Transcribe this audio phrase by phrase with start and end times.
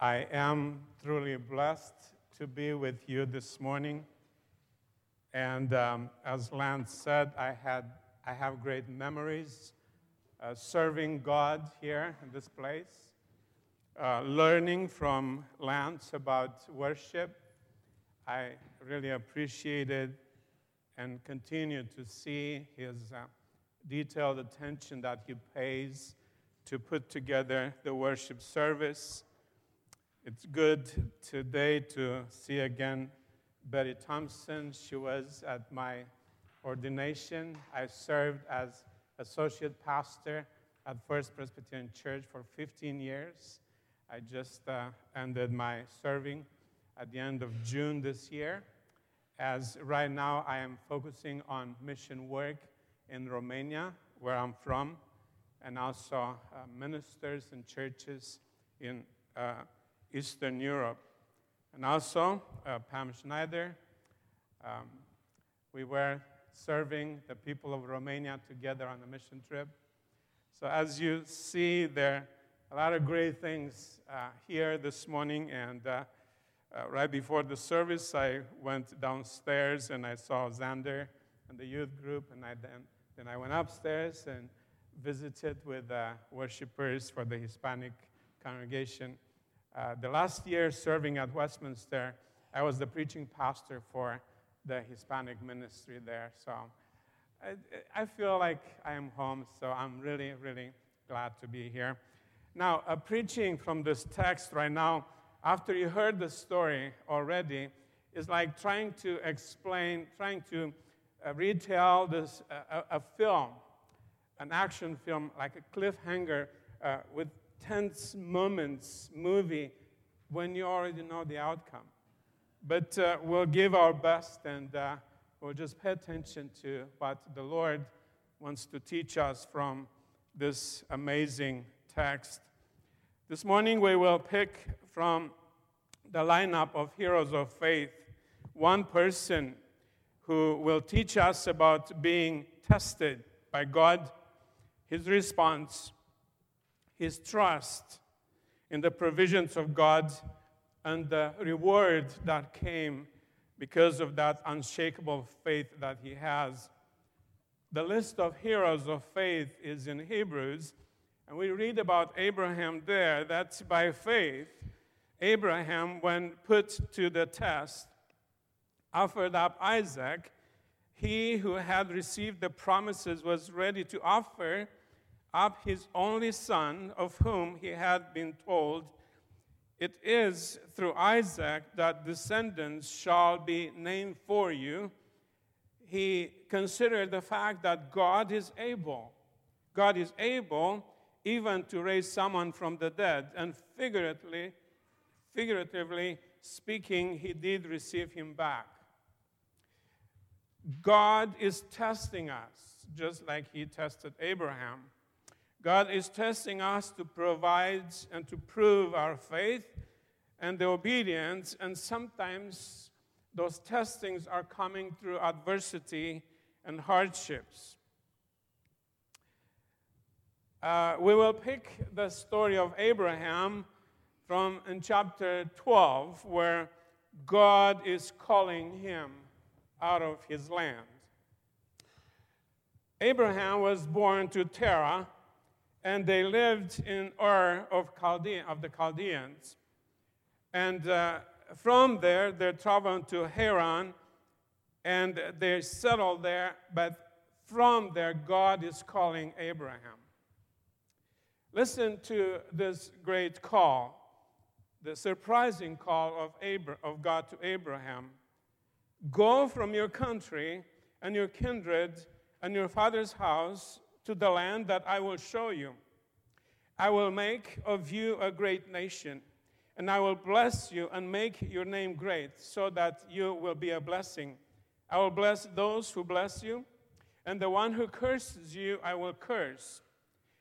[0.00, 1.92] I am truly blessed
[2.38, 4.04] to be with you this morning.
[5.34, 7.84] And um, as Lance said, I, had,
[8.24, 9.72] I have great memories
[10.40, 13.12] uh, serving God here in this place,
[14.00, 17.36] uh, learning from Lance about worship.
[18.24, 18.50] I
[18.88, 20.14] really appreciated
[20.96, 23.24] and continue to see his uh,
[23.88, 26.14] detailed attention that he pays
[26.66, 29.24] to put together the worship service.
[30.28, 30.90] It's good
[31.26, 33.10] today to see again
[33.64, 34.72] Betty Thompson.
[34.72, 36.00] She was at my
[36.62, 37.56] ordination.
[37.74, 38.84] I served as
[39.18, 40.46] associate pastor
[40.84, 43.60] at First Presbyterian Church for 15 years.
[44.12, 46.44] I just uh, ended my serving
[47.00, 48.62] at the end of June this year.
[49.38, 52.58] As right now, I am focusing on mission work
[53.08, 54.98] in Romania, where I'm from,
[55.64, 58.40] and also uh, ministers and churches
[58.78, 59.54] in uh,
[60.12, 60.98] Eastern Europe.
[61.74, 63.76] And also, uh, Pam Schneider,
[64.64, 64.88] um,
[65.72, 66.20] we were
[66.52, 69.68] serving the people of Romania together on a mission trip.
[70.58, 72.26] So, as you see, there are
[72.72, 75.50] a lot of great things uh, here this morning.
[75.50, 76.04] And uh,
[76.74, 81.08] uh, right before the service, I went downstairs and I saw Xander
[81.48, 82.82] and the youth group, and I then,
[83.16, 84.48] then I went upstairs and
[85.02, 87.92] visited with uh, worshipers for the Hispanic
[88.42, 89.16] congregation.
[89.78, 92.12] Uh, the last year serving at Westminster,
[92.52, 94.20] I was the preaching pastor for
[94.66, 96.32] the Hispanic ministry there.
[96.44, 96.52] So
[97.40, 97.50] I,
[97.94, 100.70] I feel like I am home, so I'm really, really
[101.06, 101.96] glad to be here.
[102.56, 105.06] Now, uh, preaching from this text right now,
[105.44, 107.68] after you heard the story already,
[108.14, 110.72] is like trying to explain, trying to
[111.24, 113.50] uh, retell this uh, a, a, film,
[114.40, 116.48] an action film, like a cliffhanger
[116.82, 117.28] uh, with
[117.60, 119.72] tense moments movie
[120.30, 121.86] when you already know the outcome.
[122.66, 124.96] But uh, we'll give our best and uh,
[125.40, 127.84] we'll just pay attention to what the Lord
[128.40, 129.86] wants to teach us from
[130.34, 131.64] this amazing
[131.94, 132.40] text.
[133.28, 134.58] This morning we will pick
[134.92, 135.30] from
[136.10, 137.90] the lineup of heroes of faith
[138.54, 139.54] one person
[140.22, 144.10] who will teach us about being tested by God,
[144.90, 145.92] his response,
[146.98, 148.00] his trust
[148.70, 150.12] in the provisions of God,
[150.84, 153.06] and the reward that came
[153.58, 156.68] because of that unshakable faith that he has.
[157.72, 160.72] The list of heroes of faith is in Hebrews,
[161.26, 163.24] and we read about Abraham there.
[163.24, 164.48] That's by faith.
[165.20, 167.88] Abraham, when put to the test,
[168.92, 170.32] offered up Isaac.
[170.94, 174.68] He who had received the promises was ready to offer
[175.38, 178.84] up his only son, of whom he had been told,
[179.78, 184.90] It is through Isaac that descendants shall be named for you.
[185.86, 189.12] He considered the fact that God is able.
[189.74, 190.84] God is able
[191.24, 193.28] even to raise someone from the dead.
[193.36, 194.52] And figuratively,
[195.36, 198.66] figuratively speaking, he did receive him back.
[200.82, 204.80] God is testing us, just like he tested Abraham.
[205.62, 209.64] God is testing us to provide and to prove our faith
[210.40, 212.90] and the obedience, and sometimes
[213.34, 216.22] those testings are coming through adversity
[216.64, 217.76] and hardships.
[220.62, 223.64] Uh, we will pick the story of Abraham
[224.26, 226.68] from in chapter 12, where
[227.26, 229.10] God is calling him
[229.80, 230.86] out of his land.
[233.00, 235.06] Abraham was born to Terah
[235.84, 239.56] and they lived in Ur of, Chaldean, of the Chaldeans.
[240.52, 241.20] And uh,
[241.56, 243.94] from there, they traveled to Haran,
[244.84, 246.94] and they settled there, but
[247.46, 249.98] from there, God is calling Abraham.
[251.52, 253.94] Listen to this great call,
[254.82, 258.10] the surprising call of, Abra- of God to Abraham
[259.10, 260.64] Go from your country
[261.02, 262.00] and your kindred
[262.42, 265.74] and your father's house to the land that I will show you.
[266.78, 269.20] I will make of you a great nation,
[269.76, 273.72] and I will bless you and make your name great, so that you will be
[273.72, 274.38] a blessing.
[274.88, 276.64] I will bless those who bless you,
[277.26, 279.82] and the one who curses you I will curse.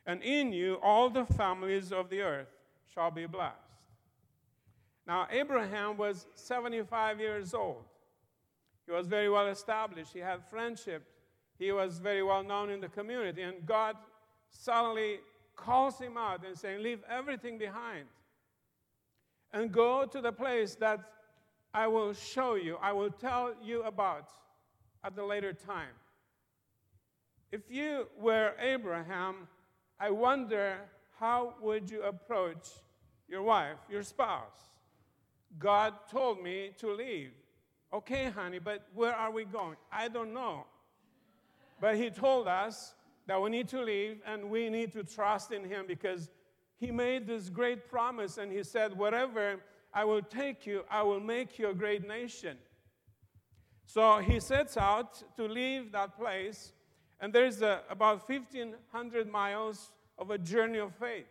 [0.06, 2.48] And in you all the families of the earth
[2.94, 3.58] shall be blessed.
[5.06, 7.84] Now, Abraham was 75 years old.
[8.86, 10.14] He was very well established.
[10.14, 11.04] He had friendship
[11.58, 13.42] he was very well known in the community.
[13.42, 13.96] And God
[14.50, 15.20] suddenly
[15.56, 18.06] calls him out and saying, Leave everything behind.
[19.54, 21.00] and go to the place that
[21.74, 24.30] I will show you, I will tell you about
[25.04, 25.96] at the later time.
[27.52, 29.48] If you were Abraham,
[30.00, 30.78] I wonder
[31.20, 32.68] how would you approach
[33.28, 34.70] your wife, your spouse?
[35.58, 37.32] God told me to leave.
[37.94, 39.78] Okay, honey, but where are we going?
[39.92, 40.66] I don't know.
[41.80, 42.94] But he told us
[43.28, 46.30] that we need to leave and we need to trust in him because
[46.78, 49.60] he made this great promise and he said, Wherever
[49.94, 52.58] I will take you, I will make you a great nation.
[53.86, 56.74] So he sets out to leave that place,
[57.22, 61.26] and there's a, about 1,500 miles of a journey of faith.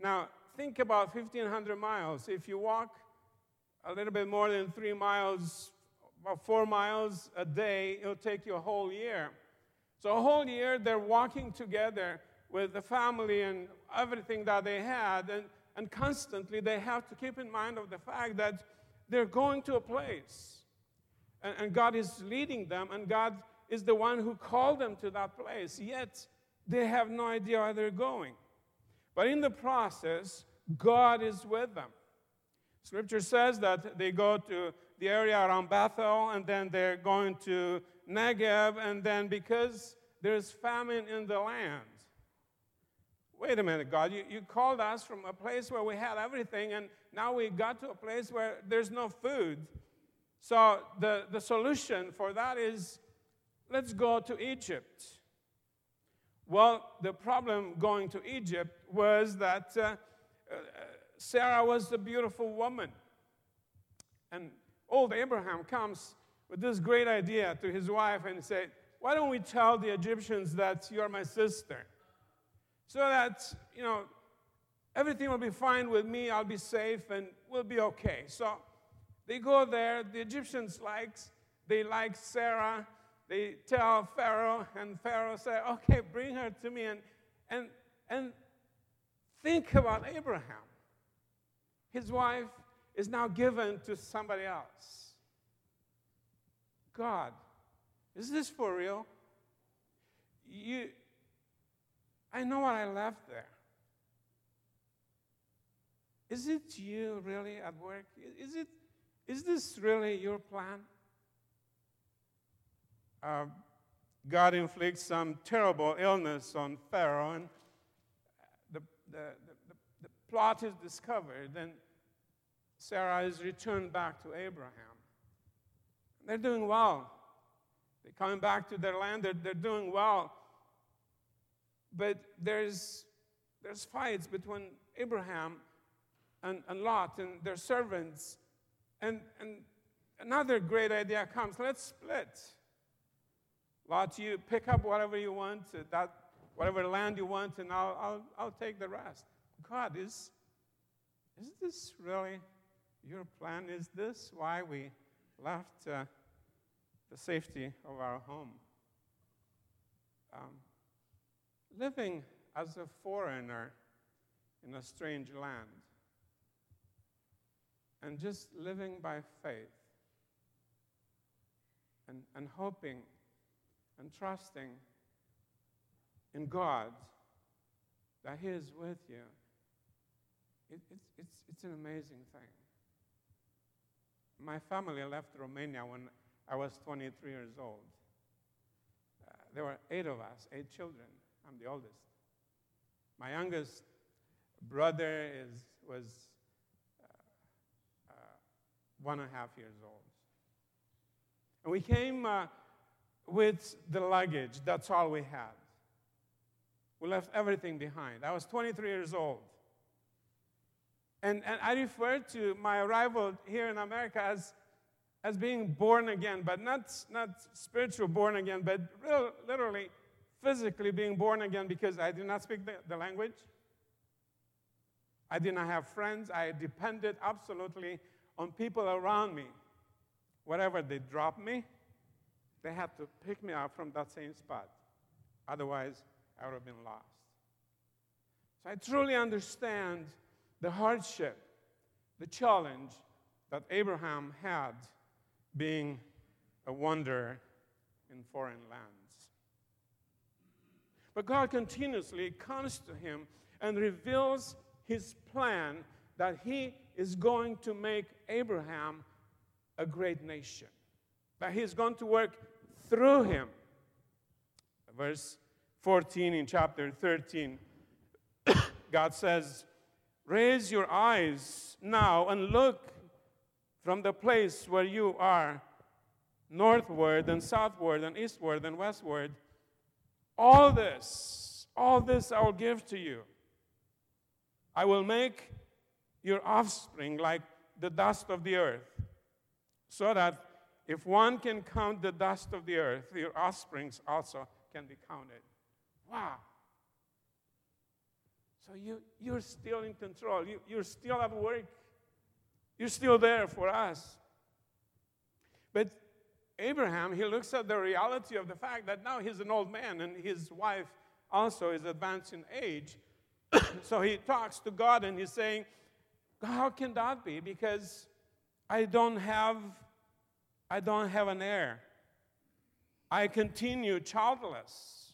[0.00, 2.28] Now, think about 1,500 miles.
[2.28, 2.96] If you walk
[3.84, 5.70] a little bit more than three miles,
[6.20, 9.30] about four miles a day, it'll take you a whole year.
[10.02, 12.20] So, a whole year they're walking together
[12.50, 15.44] with the family and everything that they had, and,
[15.76, 18.64] and constantly they have to keep in mind of the fact that
[19.08, 20.58] they're going to a place.
[21.42, 23.36] And, and God is leading them, and God
[23.68, 25.78] is the one who called them to that place.
[25.78, 26.26] Yet
[26.66, 28.34] they have no idea where they're going.
[29.14, 30.44] But in the process,
[30.76, 31.90] God is with them.
[32.82, 37.80] Scripture says that they go to the area around Bethel, and then they're going to
[38.08, 41.82] Negev, and then because there's famine in the land.
[43.38, 46.72] Wait a minute, God, you, you called us from a place where we had everything,
[46.72, 49.58] and now we got to a place where there's no food.
[50.40, 52.98] So the, the solution for that is
[53.70, 55.04] let's go to Egypt.
[56.48, 59.96] Well, the problem going to Egypt was that uh, uh,
[61.16, 62.90] Sarah was a beautiful woman.
[64.30, 64.50] And
[64.88, 66.14] old Abraham comes
[66.48, 70.54] with this great idea to his wife and said, Why don't we tell the Egyptians
[70.54, 71.86] that you're my sister?
[72.86, 73.42] So that,
[73.74, 74.02] you know,
[74.94, 78.24] everything will be fine with me, I'll be safe, and we'll be okay.
[78.26, 78.52] So
[79.26, 81.30] they go there, the Egyptians likes,
[81.66, 82.86] they like Sarah,
[83.28, 86.84] they tell Pharaoh, and Pharaoh said, Okay, bring her to me.
[86.84, 87.00] And,
[87.50, 87.66] and,
[88.08, 88.32] and
[89.42, 90.64] think about Abraham.
[91.92, 92.46] His wife
[92.96, 95.12] is now given to somebody else.
[96.96, 97.32] God,
[98.16, 99.06] is this for real?
[100.48, 100.88] You,
[102.32, 103.46] I know what I left there.
[106.28, 108.06] Is it you really at work?
[108.40, 108.66] Is, it,
[109.28, 110.80] is this really your plan?
[113.26, 113.46] uh,
[114.28, 117.48] God inflicts some terrible illness on Pharaoh, and
[118.72, 121.70] the, the, the, the, plot is discovered, and
[122.78, 124.72] Sarah is returned back to Abraham.
[126.26, 127.10] They're doing well.
[128.02, 130.32] They're coming back to their land, they're, they're doing well.
[131.96, 133.04] But there's,
[133.62, 134.62] there's fights between
[134.96, 135.56] Abraham
[136.42, 138.38] and, and Lot and their servants.
[139.00, 139.58] And, and
[140.20, 142.40] another great idea comes let's split.
[143.88, 146.12] Lot, you pick up whatever you want, that,
[146.56, 149.24] whatever land you want, and I'll, I'll, I'll take the rest.
[149.68, 150.30] God, is,
[151.40, 152.38] is this really
[153.08, 153.64] your plan?
[153.70, 154.90] Is this why we
[155.42, 156.04] left uh,
[157.10, 158.50] the safety of our home?
[160.34, 160.50] Um,
[161.78, 162.24] living
[162.56, 163.72] as a foreigner
[164.66, 165.68] in a strange land
[168.02, 169.54] and just living by faith
[172.08, 172.98] and, and hoping
[173.98, 174.70] and trusting
[176.34, 176.92] in God
[178.24, 179.24] that He is with you,
[180.70, 182.48] it, it's, it's, it's an amazing thing.
[184.44, 186.08] My family left Romania when
[186.48, 187.80] I was 23 years old.
[189.26, 191.06] Uh, there were eight of us, eight children.
[191.48, 191.98] I'm the oldest.
[193.18, 193.82] My youngest
[194.68, 196.04] brother is, was
[197.00, 198.14] uh, uh,
[199.02, 199.92] one and a half years old.
[201.64, 202.46] And we came uh,
[203.26, 204.60] with the luggage.
[204.64, 205.56] That's all we had.
[207.00, 208.24] We left everything behind.
[208.24, 209.38] I was 23 years old.
[211.22, 214.52] And, and I refer to my arrival here in America as,
[215.24, 219.88] as being born again, but not, not spiritual born again, but real, literally,
[220.42, 223.32] physically being born again because I did not speak the, the language.
[225.30, 226.30] I did not have friends.
[226.30, 227.98] I depended absolutely
[228.38, 229.46] on people around me.
[230.44, 231.64] Whatever they dropped me,
[232.62, 234.68] they had to pick me up from that same spot.
[235.48, 236.02] Otherwise,
[236.40, 237.04] I would have been lost.
[238.62, 240.06] So I truly understand
[240.60, 241.36] the hardship,
[242.18, 242.92] the challenge
[243.50, 244.72] that Abraham had
[245.56, 246.00] being
[246.66, 247.40] a wanderer
[248.10, 249.30] in foreign lands.
[251.14, 253.26] But God continuously comes to him
[253.60, 255.78] and reveals his plan
[256.18, 259.04] that he is going to make Abraham
[259.78, 260.68] a great nation,
[261.40, 262.36] that he's going to work
[262.88, 263.48] through him.
[264.96, 265.36] Verse
[265.82, 267.58] 14 in chapter 13,
[268.92, 269.64] God says,
[270.26, 272.92] Raise your eyes now and look
[273.84, 275.62] from the place where you are
[276.50, 279.32] northward and southward and eastward and westward.
[280.36, 283.20] All this, all this I will give to you.
[284.74, 285.50] I will make
[286.22, 287.42] your offspring like
[287.78, 288.90] the dust of the earth,
[289.88, 290.40] so that
[290.88, 295.42] if one can count the dust of the earth, your offsprings also can be counted.
[296.10, 296.34] Wow.
[298.66, 300.46] So you, you're still in control.
[300.46, 301.64] You, you're still at work.
[302.78, 304.16] You're still there for us.
[305.72, 305.90] But
[306.58, 310.00] Abraham, he looks at the reality of the fact that now he's an old man
[310.00, 310.86] and his wife
[311.30, 312.96] also is advanced in age.
[313.82, 315.64] so he talks to God and he's saying,
[316.42, 317.40] How can that be?
[317.40, 318.06] Because
[318.68, 319.58] I don't have
[320.68, 321.80] I don't have an heir.
[323.10, 325.05] I continue childless.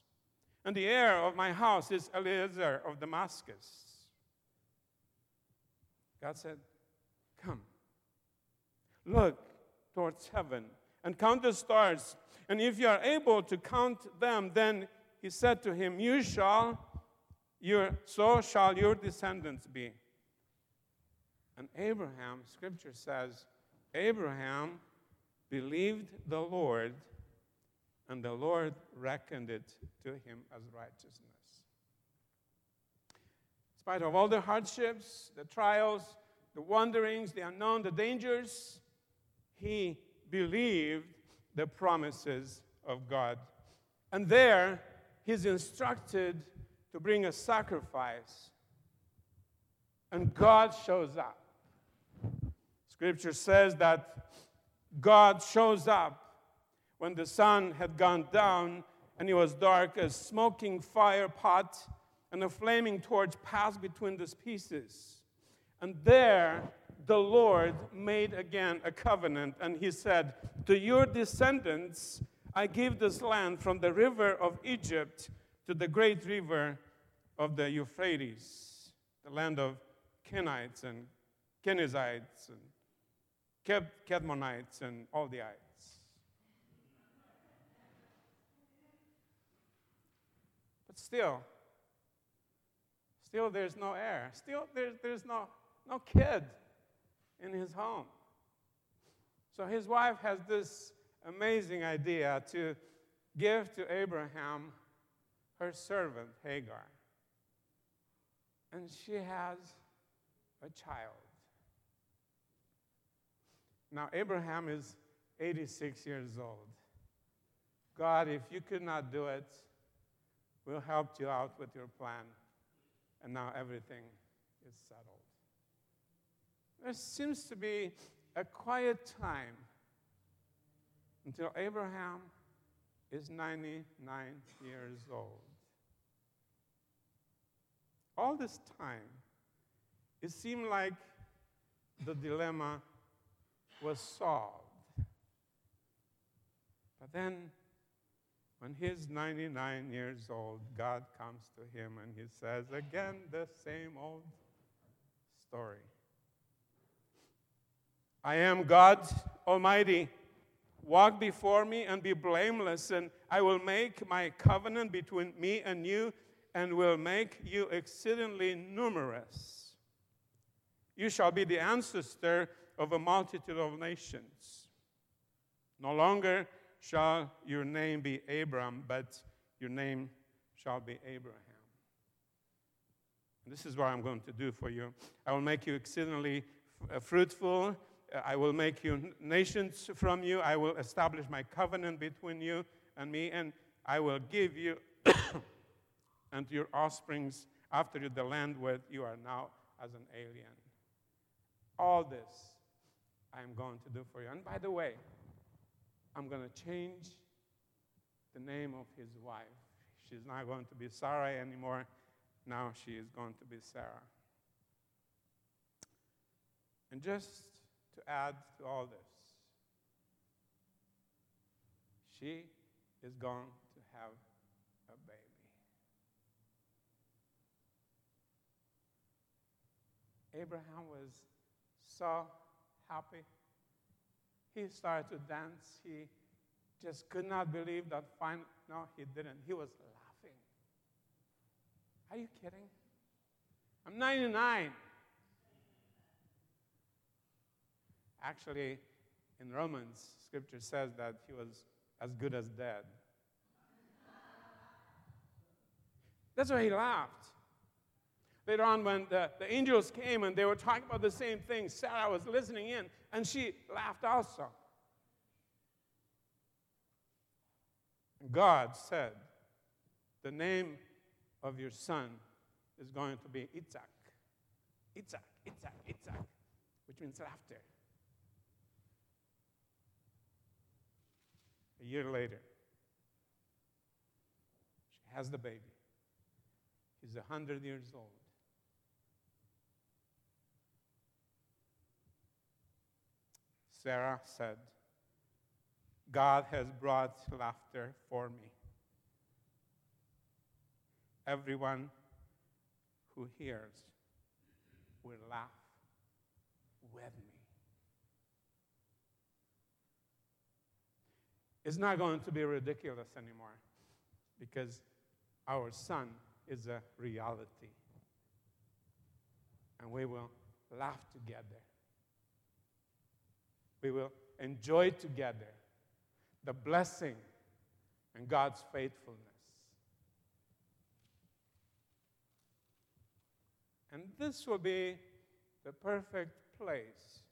[0.65, 3.93] And the heir of my house is Eliezer of Damascus.
[6.21, 6.59] God said,
[7.45, 7.63] Come,
[9.05, 9.39] look
[9.95, 10.65] towards heaven
[11.03, 12.17] and count the stars.
[12.49, 14.87] And if you are able to count them, then
[15.21, 16.79] he said to him, You shall,
[17.61, 19.93] your, so shall your descendants be.
[21.59, 23.47] And Abraham, scripture says,
[23.95, 24.81] Abraham
[25.51, 26.95] believed the Lord,
[28.13, 31.19] and the Lord reckoned it to him as righteousness.
[33.09, 36.03] In spite of all the hardships, the trials,
[36.55, 38.81] the wanderings, the unknown, the dangers,
[39.61, 39.99] he
[40.31, 41.07] believed
[41.55, 43.39] the promises of God.
[44.13, 44.83] And there,
[45.25, 46.43] he's instructed
[46.93, 48.51] to bring a sacrifice.
[50.13, 51.39] And God shows up.
[52.89, 54.27] Scripture says that
[55.01, 56.22] God shows up
[57.03, 58.85] when the sun had gone down
[59.19, 61.77] and it was dark, a smoking fire pot
[62.31, 65.21] and a flaming torch passed between these pieces.
[65.81, 66.63] And there,
[67.07, 70.35] the Lord made again a covenant, and he said,
[70.67, 72.23] To your descendants,
[72.55, 75.29] I give this land from the river of Egypt
[75.67, 76.79] to the great river
[77.37, 78.93] of the Euphrates,
[79.25, 79.75] the land of
[80.31, 81.09] Kenites and
[81.67, 85.73] Kenizzites and Kedmonites and all the ites.
[90.93, 91.41] But still,
[93.23, 94.31] still there's no heir.
[94.33, 95.47] Still there's, there's no,
[95.87, 96.43] no kid
[97.45, 98.07] in his home.
[99.55, 100.93] So his wife has this
[101.29, 102.75] amazing idea to
[103.37, 104.73] give to Abraham
[105.61, 106.87] her servant, Hagar.
[108.73, 109.59] And she has
[110.63, 111.13] a child.
[113.93, 114.97] Now, Abraham is
[115.39, 116.69] 86 years old.
[117.99, 119.45] God, if you could not do it,
[120.67, 122.25] we'll help you out with your plan.
[123.25, 124.05] And now everything
[124.67, 125.07] is settled.
[126.83, 127.93] There seems to be
[128.35, 129.57] a quiet time
[131.25, 132.21] until Abraham
[133.13, 133.85] is 99
[134.65, 135.41] years old.
[138.17, 139.09] All this time,
[140.21, 140.95] it seemed like
[142.05, 142.81] the dilemma
[143.81, 144.65] was solved.
[147.01, 147.51] But then,
[148.63, 153.99] when he's 99 years old, God comes to him and he says, again, the same
[154.01, 154.23] old
[155.49, 155.83] story.
[158.23, 159.09] I am God
[159.49, 160.09] Almighty.
[160.85, 165.85] Walk before me and be blameless, and I will make my covenant between me and
[165.85, 166.13] you,
[166.55, 169.73] and will make you exceedingly numerous.
[170.95, 174.69] You shall be the ancestor of a multitude of nations.
[175.81, 176.47] No longer
[176.83, 179.21] shall your name be Abram, but
[179.61, 180.11] your name
[180.55, 181.39] shall be Abraham.
[183.47, 184.93] This is what I'm going to do for you.
[185.27, 186.45] I will make you exceedingly
[186.95, 187.77] uh, fruitful.
[188.15, 190.41] Uh, I will make you nations from you.
[190.41, 192.65] I will establish my covenant between you
[192.97, 193.53] and me, and
[193.87, 194.77] I will give you
[196.33, 199.49] and your offsprings after you the land where you are now
[199.83, 200.55] as an alien.
[201.79, 202.53] All this
[203.35, 204.29] I'm going to do for you.
[204.31, 204.93] And by the way,
[206.15, 207.17] I'm going to change
[208.35, 209.43] the name of his wife.
[210.09, 211.87] She's not going to be Sarai anymore.
[212.47, 214.03] Now she is going to be Sarah.
[216.91, 217.45] And just
[217.95, 219.09] to add to all this,
[222.19, 222.45] she
[223.03, 224.11] is going to have
[224.91, 225.23] a baby.
[230.43, 231.13] Abraham was
[231.87, 232.27] so
[232.89, 233.25] happy.
[234.55, 235.81] He started to dance.
[235.83, 236.07] He
[236.85, 238.41] just could not believe that fine.
[238.69, 239.39] No, he didn't.
[239.47, 240.37] He was laughing.
[242.11, 242.69] Are you kidding?
[243.87, 244.71] I'm 99.
[248.23, 248.79] Actually,
[249.41, 251.65] in Romans, scripture says that he was
[252.01, 252.85] as good as dead.
[256.37, 257.27] That's why he laughed.
[258.47, 261.69] Later on, when the, the angels came and they were talking about the same thing,
[261.69, 264.47] Sarah was listening in and she laughed also.
[268.31, 269.13] God said,
[270.23, 270.77] The name
[271.43, 272.09] of your son
[272.81, 273.81] is going to be Itzhak.
[274.97, 276.25] Itzhak, Itzhak, Itzhak,
[276.87, 277.61] which means laughter.
[281.81, 282.41] A year later,
[284.93, 285.59] she has the baby.
[287.01, 288.22] He's 100 years old.
[293.83, 294.57] Sarah said,
[296.11, 298.51] God has brought laughter for me.
[301.27, 301.91] Everyone
[303.17, 303.73] who hears
[305.03, 305.49] will laugh
[306.93, 307.33] with me.
[311.65, 313.57] It's not going to be ridiculous anymore
[314.39, 314.81] because
[315.49, 316.09] our son
[316.49, 317.71] is a reality.
[319.81, 320.31] And we will
[320.77, 321.61] laugh together.
[323.83, 325.49] We will enjoy together
[326.45, 327.17] the blessing
[328.15, 329.21] and God's faithfulness.
[333.93, 334.97] And this will be
[335.65, 337.23] the perfect place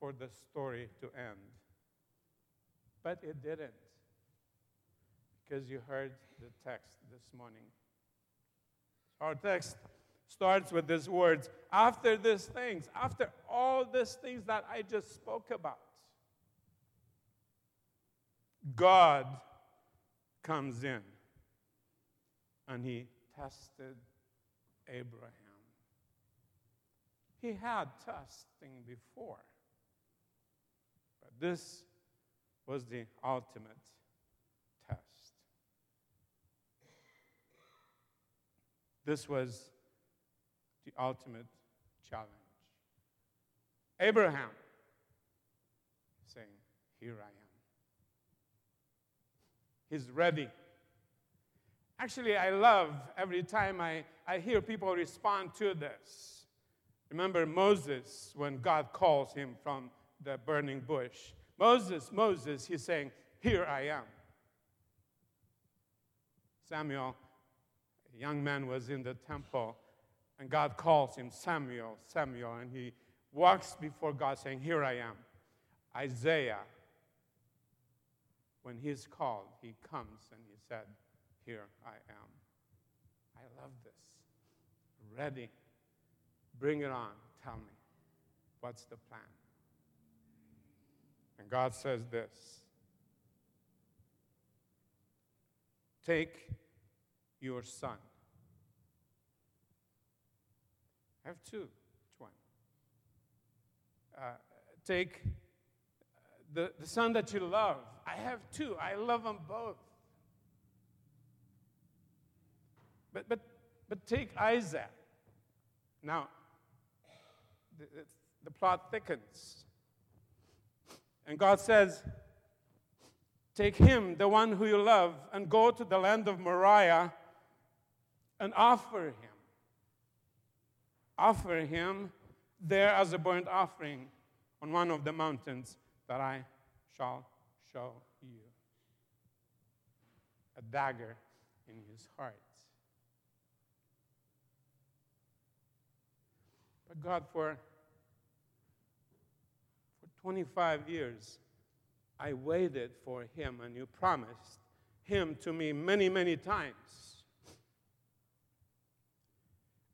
[0.00, 1.38] for the story to end.
[3.02, 3.70] But it didn't,
[5.42, 7.62] because you heard the text this morning.
[9.20, 9.76] Our text
[10.28, 15.50] starts with these words after these things, after all these things that I just spoke
[15.50, 15.78] about.
[18.74, 19.26] God
[20.42, 21.00] comes in
[22.68, 23.96] and he tested
[24.88, 25.32] Abraham.
[27.40, 29.38] He had testing before,
[31.20, 31.84] but this
[32.66, 33.76] was the ultimate
[34.88, 35.00] test.
[39.04, 39.70] This was
[40.86, 41.46] the ultimate
[42.08, 42.30] challenge.
[44.00, 44.50] Abraham
[46.26, 46.46] saying,
[47.00, 47.46] Here I am.
[49.90, 50.48] He's ready.
[51.98, 56.46] Actually, I love every time I, I hear people respond to this.
[57.10, 59.90] Remember Moses when God calls him from
[60.22, 61.32] the burning bush.
[61.58, 64.02] Moses, Moses, he's saying, Here I am.
[66.68, 67.16] Samuel,
[68.14, 69.76] a young man, was in the temple,
[70.38, 72.92] and God calls him Samuel, Samuel, and he
[73.32, 75.14] walks before God saying, Here I am.
[75.96, 76.58] Isaiah,
[78.62, 80.84] when he's called, he comes and he said,
[81.44, 82.28] Here I am.
[83.36, 83.92] I love this.
[85.16, 85.48] Ready.
[86.58, 87.10] Bring it on.
[87.42, 87.72] Tell me.
[88.60, 89.20] What's the plan?
[91.38, 92.62] And God says this
[96.04, 96.48] Take
[97.40, 97.96] your son.
[101.26, 101.62] I have two.
[101.62, 102.30] Which one?
[104.16, 104.34] Uh,
[104.86, 105.22] take
[106.54, 107.78] the, the son that you love.
[108.06, 108.76] I have two.
[108.80, 109.76] I love them both.
[113.12, 113.40] But, but,
[113.88, 114.88] but take Isaac.
[116.00, 116.28] Now,
[117.76, 117.86] the,
[118.44, 119.64] the plot thickens.
[121.26, 122.04] And God says,
[123.56, 127.12] Take him, the one who you love, and go to the land of Moriah
[128.38, 129.35] and offer him.
[131.18, 132.12] Offer him
[132.60, 134.06] there as a burnt offering
[134.62, 135.76] on one of the mountains
[136.08, 136.44] that I
[136.96, 137.26] shall
[137.72, 138.40] show you.
[140.58, 141.16] A dagger
[141.68, 142.36] in his heart.
[146.88, 147.58] But God, for,
[150.00, 151.38] for 25 years,
[152.18, 154.60] I waited for him, and you promised
[155.02, 157.15] him to me many, many times.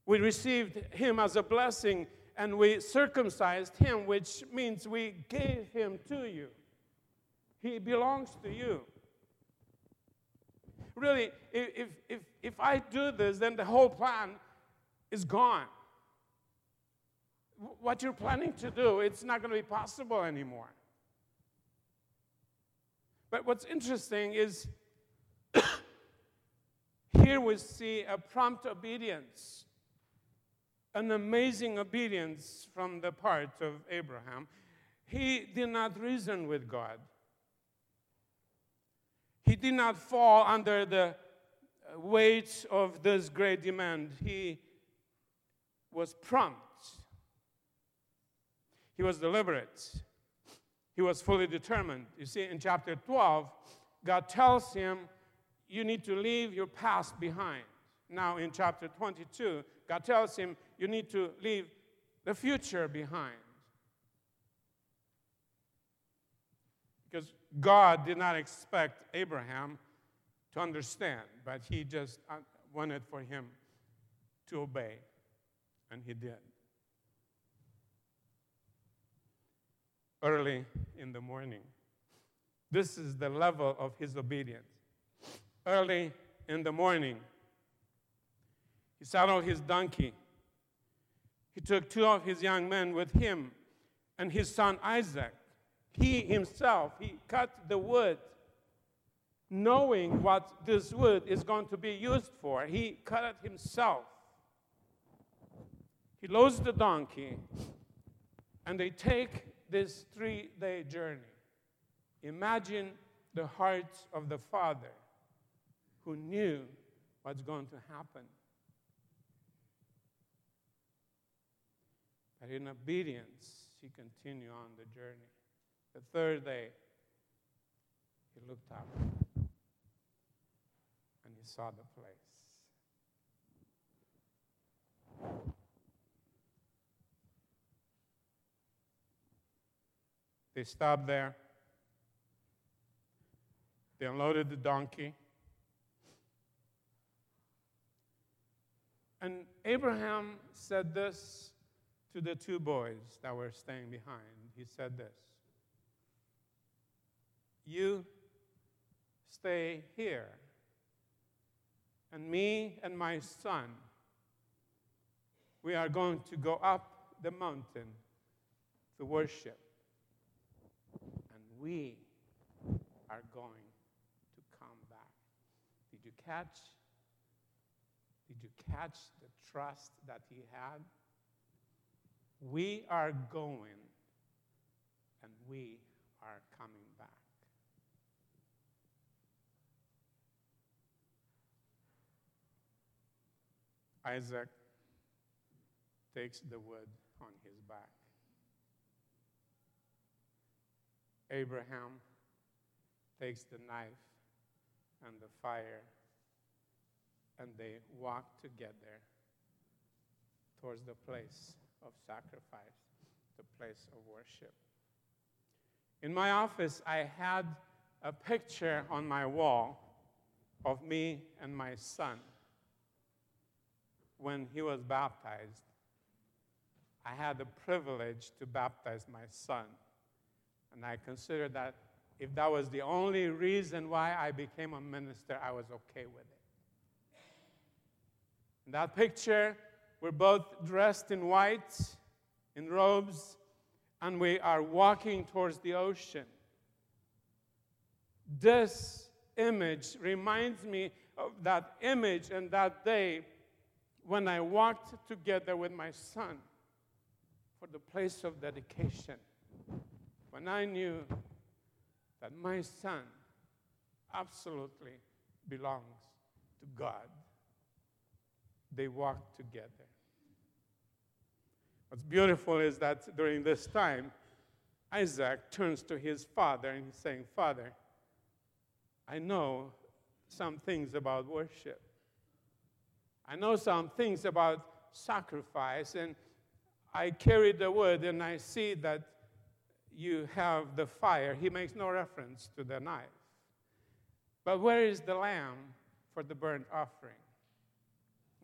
[0.07, 5.99] We received him as a blessing and we circumcised him, which means we gave him
[6.09, 6.49] to you.
[7.61, 8.81] He belongs to you.
[10.95, 14.31] Really, if, if, if I do this, then the whole plan
[15.11, 15.67] is gone.
[17.81, 20.73] What you're planning to do, it's not going to be possible anymore.
[23.31, 24.67] But what's interesting is
[27.23, 29.65] here we see a prompt obedience
[30.95, 34.49] an amazing obedience from the part of Abraham.
[35.07, 36.99] He did not reason with God.
[39.45, 41.15] He did not fall under the
[41.97, 44.11] weight of this great demand.
[44.23, 44.61] He
[45.91, 46.59] was prompt.
[48.97, 50.03] He was deliberate.
[50.95, 52.07] He was fully determined.
[52.19, 53.51] You see, in chapter 12,
[54.05, 55.01] God tells him,
[55.69, 57.65] You need to leave your past behind.
[58.13, 61.67] Now, in chapter 22, God tells him, You need to leave
[62.25, 63.35] the future behind.
[67.11, 69.79] Because God did not expect Abraham
[70.53, 72.37] to understand, but he just uh,
[72.73, 73.47] wanted for him
[74.51, 74.97] to obey,
[75.91, 76.37] and he did.
[80.23, 80.65] Early
[80.99, 81.61] in the morning.
[82.71, 84.69] This is the level of his obedience.
[85.67, 86.13] Early
[86.49, 87.17] in the morning,
[89.03, 90.13] he saddled his donkey.
[91.57, 93.51] He took two of his young men with him
[94.17, 95.35] and his son Isaac.
[95.91, 98.19] He himself, he cut the wood,
[99.51, 102.65] knowing what this wood is going to be used for.
[102.65, 104.05] He cut it himself.
[106.21, 107.39] He loads the donkey,
[108.67, 111.35] and they take this three day journey.
[112.23, 112.91] Imagine
[113.35, 114.93] the heart of the father
[116.05, 116.61] who knew
[117.25, 118.23] what's going to happen.
[122.43, 125.31] But in obedience, he continued on the journey.
[125.95, 126.71] The third day,
[128.35, 128.89] he looked up
[129.37, 129.47] and
[131.41, 132.17] he saw the place.
[140.57, 141.37] They stopped there.
[144.01, 145.15] They unloaded the donkey.
[149.21, 151.53] And Abraham said this
[152.13, 154.21] to the two boys that were staying behind.
[154.55, 155.15] He said this
[157.65, 158.05] You
[159.29, 160.29] stay here,
[162.13, 163.65] and me and my son,
[165.63, 167.87] we are going to go up the mountain
[168.99, 169.59] to worship
[171.01, 171.97] and we
[173.09, 173.67] are going
[174.35, 175.13] to come back.
[175.91, 176.59] Did you catch?
[178.29, 180.81] Did you catch the trust that he had?
[182.51, 183.79] We are going
[185.23, 185.79] and we
[186.21, 187.09] are coming back.
[194.05, 194.49] Isaac
[196.15, 196.89] takes the wood
[197.21, 197.89] on his back.
[201.31, 202.01] Abraham
[203.21, 203.93] takes the knife
[205.07, 205.83] and the fire,
[207.39, 209.01] and they walk together
[210.61, 212.79] towards the place of sacrifice,
[213.37, 214.53] the place of worship.
[216.03, 217.47] In my office, I had
[218.03, 219.79] a picture on my wall
[220.65, 222.19] of me and my son
[224.19, 225.63] when he was baptized.
[227.05, 229.65] I had the privilege to baptize my son.
[230.73, 231.75] And I consider that
[232.19, 236.23] if that was the only reason why I became a minister, I was okay with
[236.23, 236.39] it.
[238.67, 239.57] In that picture,
[240.03, 241.81] we're both dressed in white,
[242.57, 243.39] in robes,
[244.03, 246.27] and we are walking towards the ocean.
[248.41, 253.21] This image reminds me of that image and that day
[254.05, 256.37] when I walked together with my son
[257.61, 259.15] for the place of dedication
[260.33, 261.05] when I knew
[262.23, 263.03] that my son
[264.15, 264.99] absolutely
[265.47, 266.01] belongs
[266.61, 267.09] to God,
[268.75, 269.92] they walked together.
[271.93, 274.13] What's beautiful is that during this time,
[274.91, 277.75] Isaac turns to his father and he's saying, Father,
[279.07, 279.73] I know
[280.27, 281.83] some things about worship.
[283.29, 286.15] I know some things about sacrifice, and
[286.95, 289.03] I carry the wood and I see that
[289.95, 291.35] you have the fire.
[291.35, 293.05] He makes no reference to the knife.
[294.47, 295.59] But where is the lamb
[296.15, 297.21] for the burnt offering?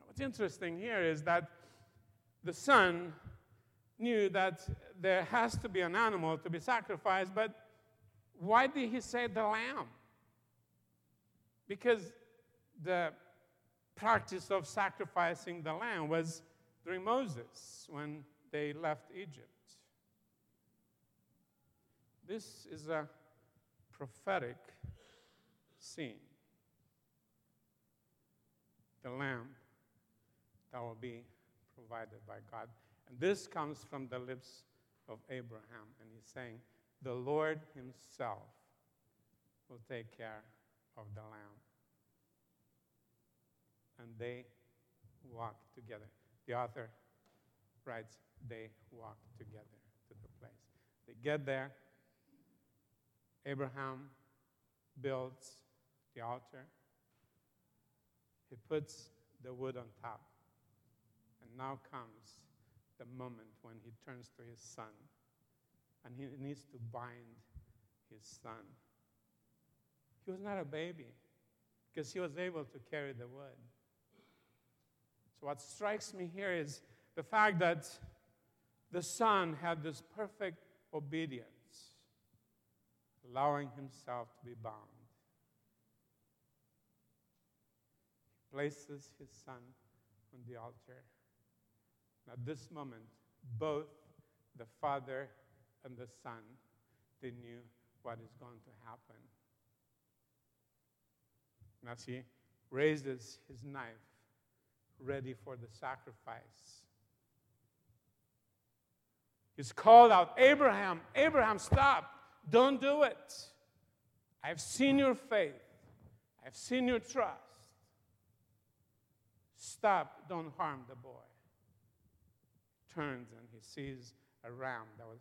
[0.07, 1.49] What's interesting here is that
[2.45, 3.15] the son
[3.99, 4.61] knew that
[5.01, 7.53] there has to be an animal to be sacrificed, but
[8.39, 9.87] why did he say the lamb?
[11.67, 12.13] Because
[12.83, 13.13] the
[13.97, 16.43] practice of sacrificing the lamb was
[16.85, 19.49] during Moses when they left Egypt.
[22.27, 23.09] This is a
[23.91, 24.57] prophetic
[25.79, 26.21] scene.
[29.03, 29.49] The lamb
[30.73, 31.25] that will be
[31.75, 32.69] provided by God.
[33.09, 34.65] And this comes from the lips
[35.09, 35.89] of Abraham.
[36.01, 36.59] And he's saying,
[37.03, 38.43] The Lord Himself
[39.69, 40.43] will take care
[40.97, 41.57] of the lamb.
[44.01, 44.45] And they
[45.33, 46.09] walk together.
[46.47, 46.91] The author
[47.85, 48.17] writes,
[48.49, 49.65] They walk together
[50.09, 50.53] to the place.
[51.07, 51.73] They get there.
[53.47, 54.11] Abraham
[55.01, 55.57] builds
[56.15, 56.67] the altar.
[58.51, 59.09] He puts
[59.43, 60.21] the wood on top.
[61.43, 62.41] And now comes
[62.99, 64.93] the moment when he turns to his son.
[66.05, 67.37] And he needs to bind
[68.11, 68.65] his son.
[70.25, 71.07] He was not a baby
[71.93, 73.59] because he was able to carry the wood.
[75.41, 76.83] So, what strikes me here is
[77.15, 77.89] the fact that
[78.91, 81.47] the son had this perfect obedience,
[83.29, 84.75] allowing himself to be bound.
[88.27, 89.61] He places his son
[90.33, 91.05] on the altar.
[92.31, 93.03] At this moment,
[93.59, 93.87] both
[94.57, 95.29] the father
[95.85, 96.43] and the son,
[97.23, 97.61] they knew
[98.03, 99.17] what is going to happen.
[101.83, 102.23] And as he
[102.71, 103.85] raises his knife,
[105.01, 106.83] ready for the sacrifice,
[109.57, 112.13] he's called out, Abraham, Abraham, stop.
[112.51, 113.35] Don't do it.
[114.43, 115.55] I've seen your faith,
[116.45, 117.43] I've seen your trust.
[119.57, 121.28] Stop, don't harm the boy.
[122.95, 125.21] Turns and he sees a ram that was,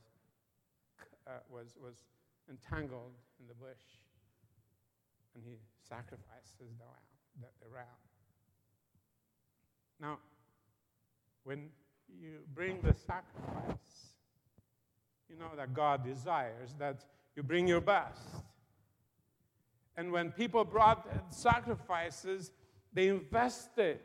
[1.27, 2.03] uh, was, was
[2.49, 3.99] entangled in the bush.
[5.35, 5.55] And he
[5.87, 7.07] sacrifices the lamb,
[7.39, 7.85] the, the ram.
[9.99, 10.17] Now,
[11.43, 11.69] when
[12.19, 14.13] you bring the sacrifice,
[15.29, 18.21] you know that God desires that you bring your best.
[19.95, 22.51] And when people brought sacrifices,
[22.93, 23.99] they invested.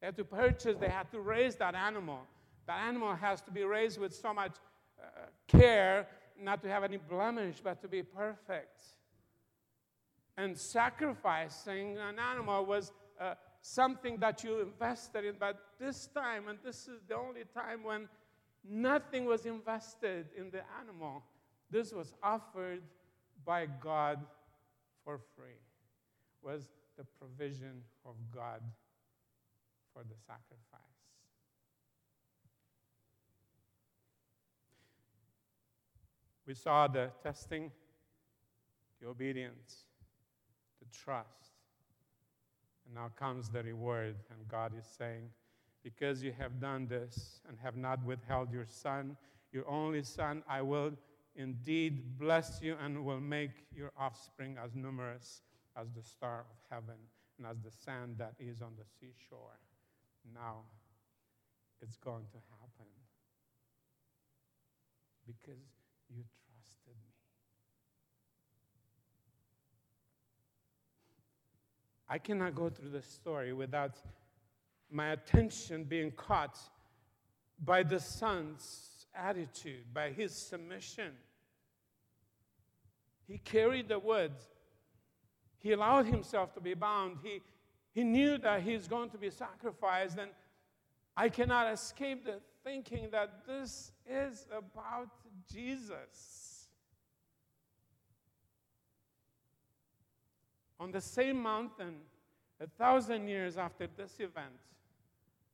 [0.00, 2.20] They had to purchase, they had to raise that animal.
[2.66, 4.56] That animal has to be raised with so much
[5.02, 6.06] uh, care,
[6.40, 8.82] not to have any blemish, but to be perfect.
[10.36, 15.34] And sacrificing an animal was uh, something that you invested in.
[15.38, 18.08] But this time, and this is the only time when
[18.68, 21.24] nothing was invested in the animal,
[21.70, 22.82] this was offered
[23.44, 24.20] by God
[25.04, 25.58] for free,
[26.42, 28.60] was the provision of God
[29.98, 30.80] for the sacrifice.
[36.46, 37.72] We saw the testing,
[39.00, 39.86] the obedience,
[40.80, 41.26] the trust.
[42.86, 44.14] And now comes the reward.
[44.30, 45.30] And God is saying,
[45.82, 49.16] Because you have done this and have not withheld your son,
[49.52, 50.92] your only son, I will
[51.34, 55.42] indeed bless you and will make your offspring as numerous
[55.76, 56.96] as the star of heaven
[57.36, 59.58] and as the sand that is on the seashore.
[60.34, 60.62] Now
[61.80, 62.86] it's going to happen
[65.26, 65.60] because
[66.08, 67.12] you trusted me.
[72.08, 73.96] I cannot go through the story without
[74.90, 76.58] my attention being caught
[77.62, 81.12] by the son's attitude, by his submission.
[83.26, 84.32] He carried the wood.
[85.58, 87.18] He allowed himself to be bound.
[87.22, 87.42] He,
[87.98, 90.18] he knew that he's going to be sacrificed.
[90.18, 90.30] And
[91.16, 95.08] I cannot escape the thinking that this is about
[95.52, 96.68] Jesus.
[100.78, 101.96] On the same mountain,
[102.60, 104.60] a thousand years after this event,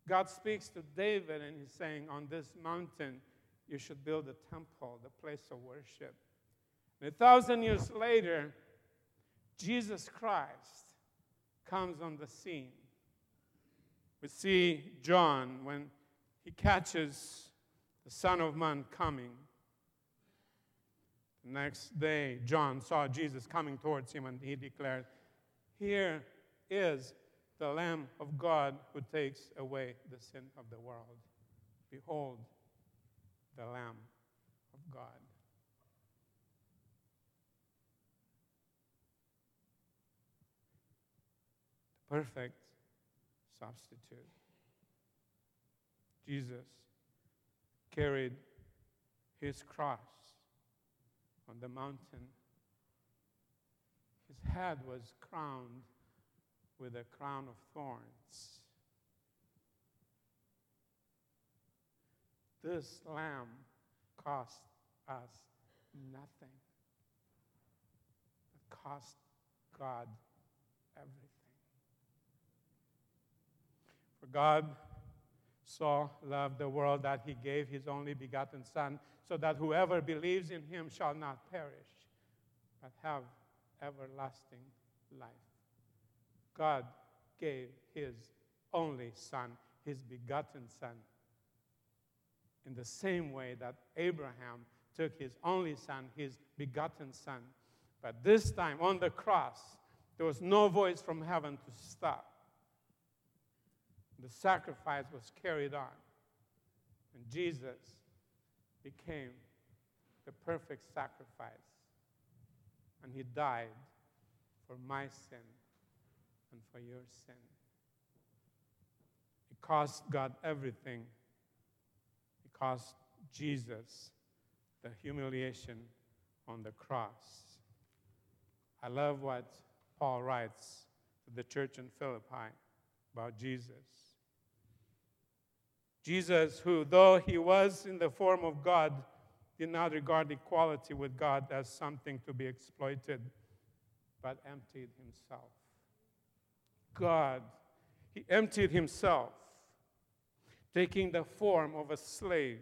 [0.07, 3.22] God speaks to David and he's saying, On this mountain,
[3.70, 6.14] you should build a temple, the place of worship.
[7.00, 8.52] And a thousand years later,
[9.57, 10.84] Jesus Christ
[11.68, 12.72] comes on the scene.
[14.22, 15.90] We see John when
[16.44, 17.48] he catches
[18.05, 19.31] the Son of Man coming.
[21.44, 25.05] The next day, John saw Jesus coming towards him and he declared,
[25.79, 26.22] Here
[26.70, 27.14] is
[27.59, 31.18] the Lamb of God who takes away the sin of the world.
[31.90, 32.38] Behold,
[33.57, 33.96] the Lamb
[34.72, 35.03] of God.
[42.04, 42.55] The perfect
[43.59, 44.31] substitute.
[46.24, 46.64] Jesus
[47.92, 48.37] carried
[49.40, 49.98] his cross
[51.48, 52.29] on the mountain.
[54.29, 55.83] His head was crowned
[56.79, 58.61] with a crown of thorns.
[62.62, 63.48] This lamb
[64.22, 64.61] cost
[65.09, 65.33] us
[66.12, 66.55] nothing.
[68.55, 69.16] It cost
[69.77, 70.07] God
[70.96, 71.34] everything.
[74.24, 74.64] For God
[75.66, 80.50] so loved the world that he gave his only begotten Son, so that whoever believes
[80.50, 81.90] in him shall not perish,
[82.80, 83.22] but have
[83.82, 84.64] everlasting
[85.20, 85.28] life.
[86.56, 86.87] God
[87.38, 88.14] gave his
[88.72, 89.50] only Son,
[89.84, 90.96] his begotten Son,
[92.66, 94.64] in the same way that Abraham
[94.96, 97.40] took his only Son, his begotten Son.
[98.00, 99.60] But this time on the cross,
[100.16, 102.34] there was no voice from heaven to stop.
[104.24, 105.94] The sacrifice was carried on.
[107.14, 107.96] And Jesus
[108.82, 109.28] became
[110.24, 111.50] the perfect sacrifice.
[113.02, 113.68] And he died
[114.66, 115.44] for my sin
[116.52, 117.34] and for your sin.
[119.50, 121.02] It cost God everything.
[122.46, 122.94] It cost
[123.30, 124.10] Jesus
[124.82, 125.76] the humiliation
[126.48, 127.58] on the cross.
[128.82, 129.58] I love what
[129.98, 130.87] Paul writes
[131.26, 132.54] to the church in Philippi
[133.12, 134.04] about Jesus.
[136.05, 138.93] Jesus, who, though he was in the form of God,
[139.59, 143.23] did not regard equality with God as something to be exploited,
[144.23, 145.51] but emptied himself.
[146.93, 147.40] God,
[148.14, 149.31] he emptied himself,
[150.75, 152.61] taking the form of a slave,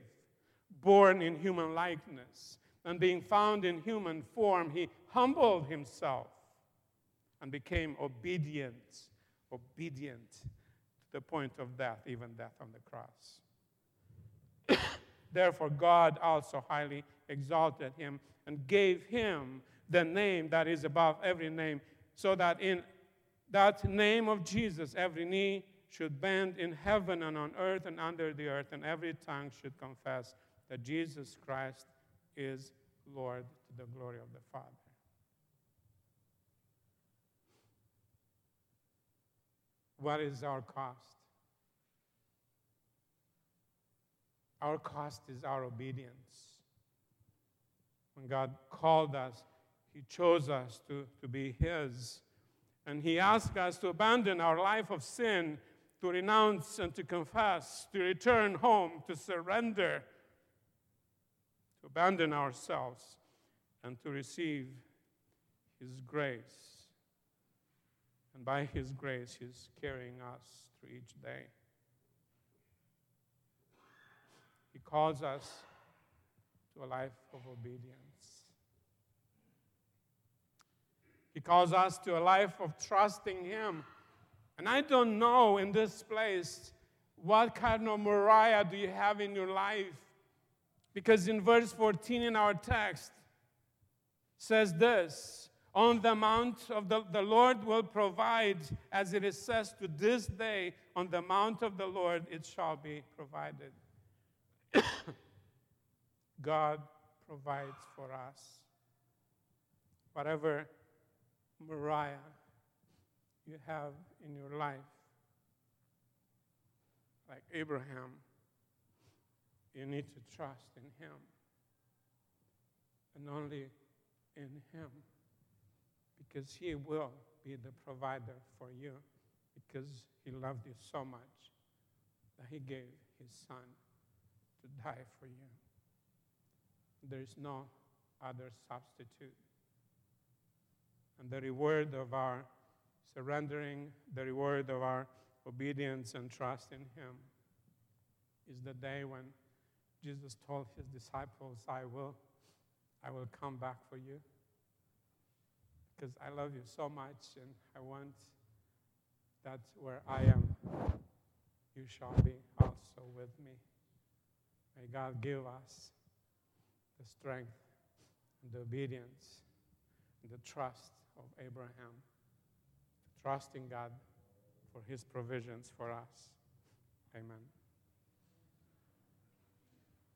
[0.80, 6.28] born in human likeness, and being found in human form, he humbled himself
[7.40, 9.08] and became obedient,
[9.52, 10.44] obedient
[11.12, 14.78] the point of death, even death on the cross.
[15.32, 21.50] Therefore, God also highly exalted him and gave him the name that is above every
[21.50, 21.80] name,
[22.14, 22.82] so that in
[23.50, 28.32] that name of Jesus, every knee should bend in heaven and on earth and under
[28.32, 30.34] the earth, and every tongue should confess
[30.70, 31.86] that Jesus Christ
[32.36, 32.72] is
[33.14, 34.81] Lord to the glory of the Father.
[40.02, 40.98] What is our cost?
[44.60, 46.58] Our cost is our obedience.
[48.14, 49.44] When God called us,
[49.94, 52.20] He chose us to, to be His.
[52.84, 55.58] And He asked us to abandon our life of sin,
[56.00, 60.02] to renounce and to confess, to return home, to surrender,
[61.80, 63.16] to abandon ourselves,
[63.84, 64.66] and to receive
[65.80, 66.71] His grace.
[68.34, 71.46] And by His grace, He's carrying us through each day.
[74.72, 75.50] He calls us
[76.74, 77.96] to a life of obedience.
[81.34, 83.84] He calls us to a life of trusting Him.
[84.58, 86.72] And I don't know in this place
[87.16, 89.86] what kind of Moriah do you have in your life?
[90.92, 93.12] Because in verse 14 in our text
[94.38, 98.58] says this on the mount of the, the Lord will provide,
[98.90, 102.76] as it is says to this day, on the mount of the Lord it shall
[102.76, 103.72] be provided.
[106.42, 106.80] God
[107.26, 108.60] provides for us.
[110.12, 110.68] Whatever
[111.66, 112.18] Moriah
[113.46, 113.92] you have
[114.26, 114.76] in your life,
[117.28, 118.12] like Abraham,
[119.74, 121.14] you need to trust in Him
[123.16, 123.68] and only
[124.36, 124.88] in Him
[126.28, 127.10] because He will
[127.44, 128.92] be the provider for you
[129.54, 129.88] because
[130.24, 131.20] He loved you so much
[132.38, 133.56] that He gave His Son
[134.60, 135.48] to die for you.
[137.08, 137.64] There is no
[138.24, 139.34] other substitute.
[141.20, 142.44] And the reward of our
[143.14, 145.06] surrendering, the reward of our
[145.46, 147.16] obedience and trust in Him
[148.50, 149.22] is the day when
[150.02, 152.14] Jesus told His disciples, I will,
[153.04, 154.20] I will come back for you
[155.96, 158.12] because I love you so much and I want
[159.44, 160.56] that where I am,
[161.74, 163.52] you shall be also with me.
[164.78, 165.90] May God give us
[166.98, 167.52] the strength
[168.42, 169.40] and the obedience
[170.22, 171.92] and the trust of Abraham,
[173.22, 173.90] trusting God
[174.72, 176.30] for his provisions for us.
[177.14, 177.61] Amen.